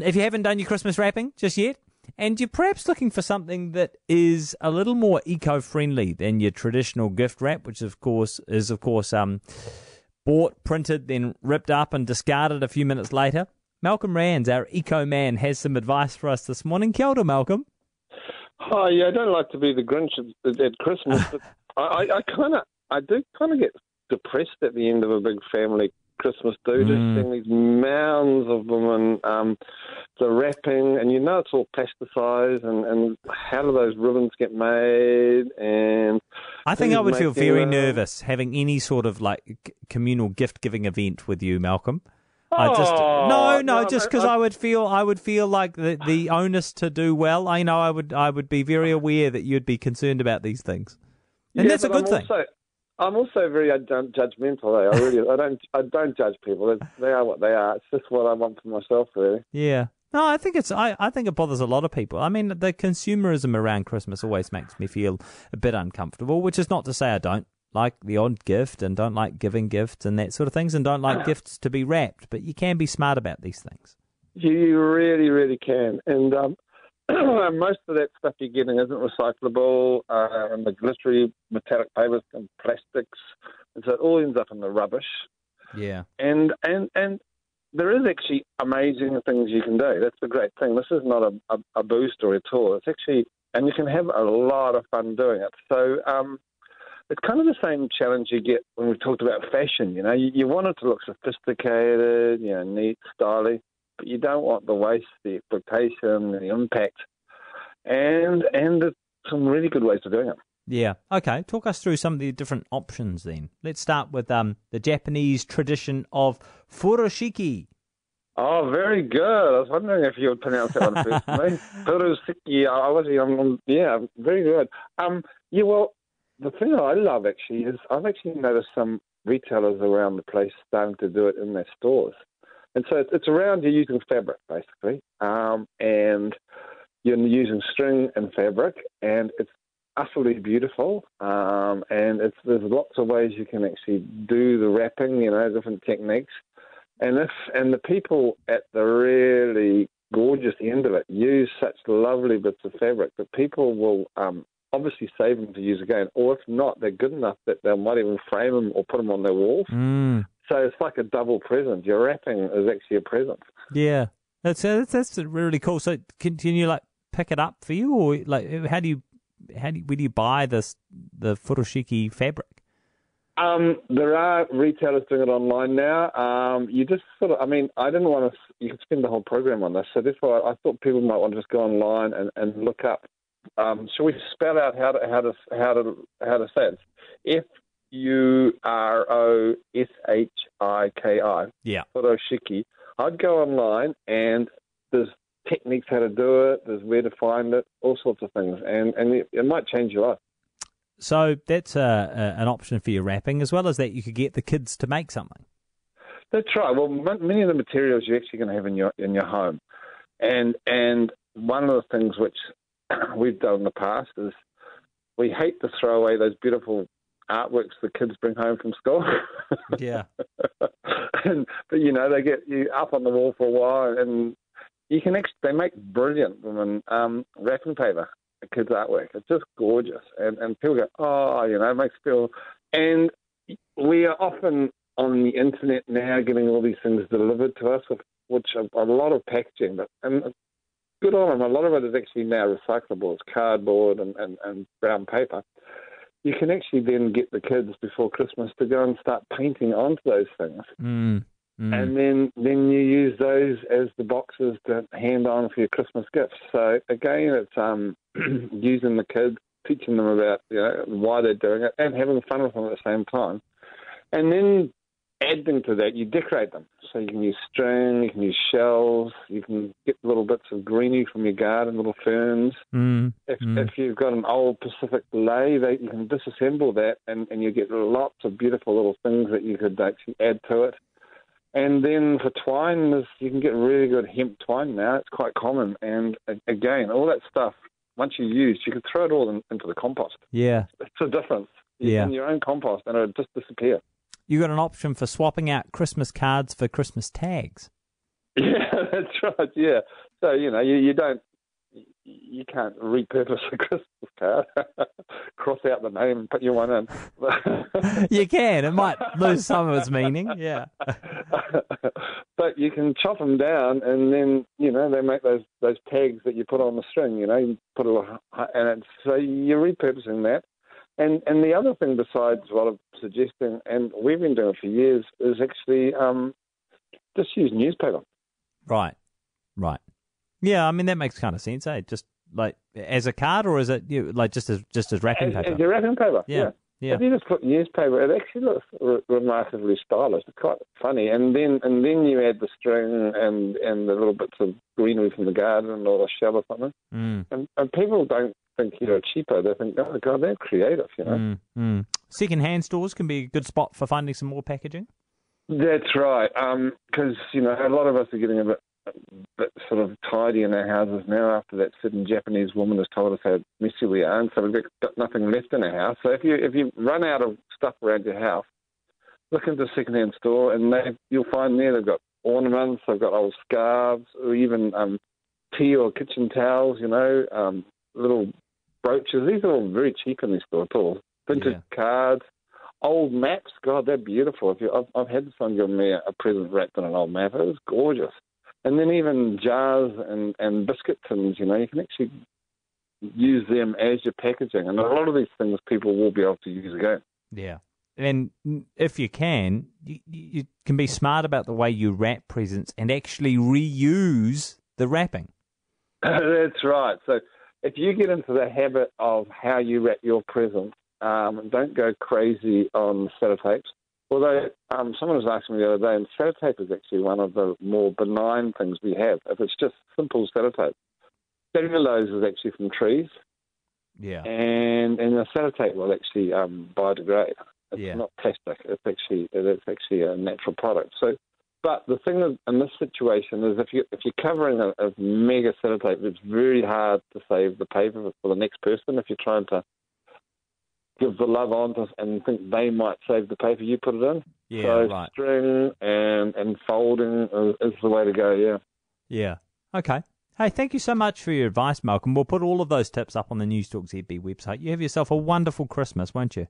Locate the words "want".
58.34-58.58, 100.46-100.66, 104.42-104.66, 178.08-178.30, 181.16-181.32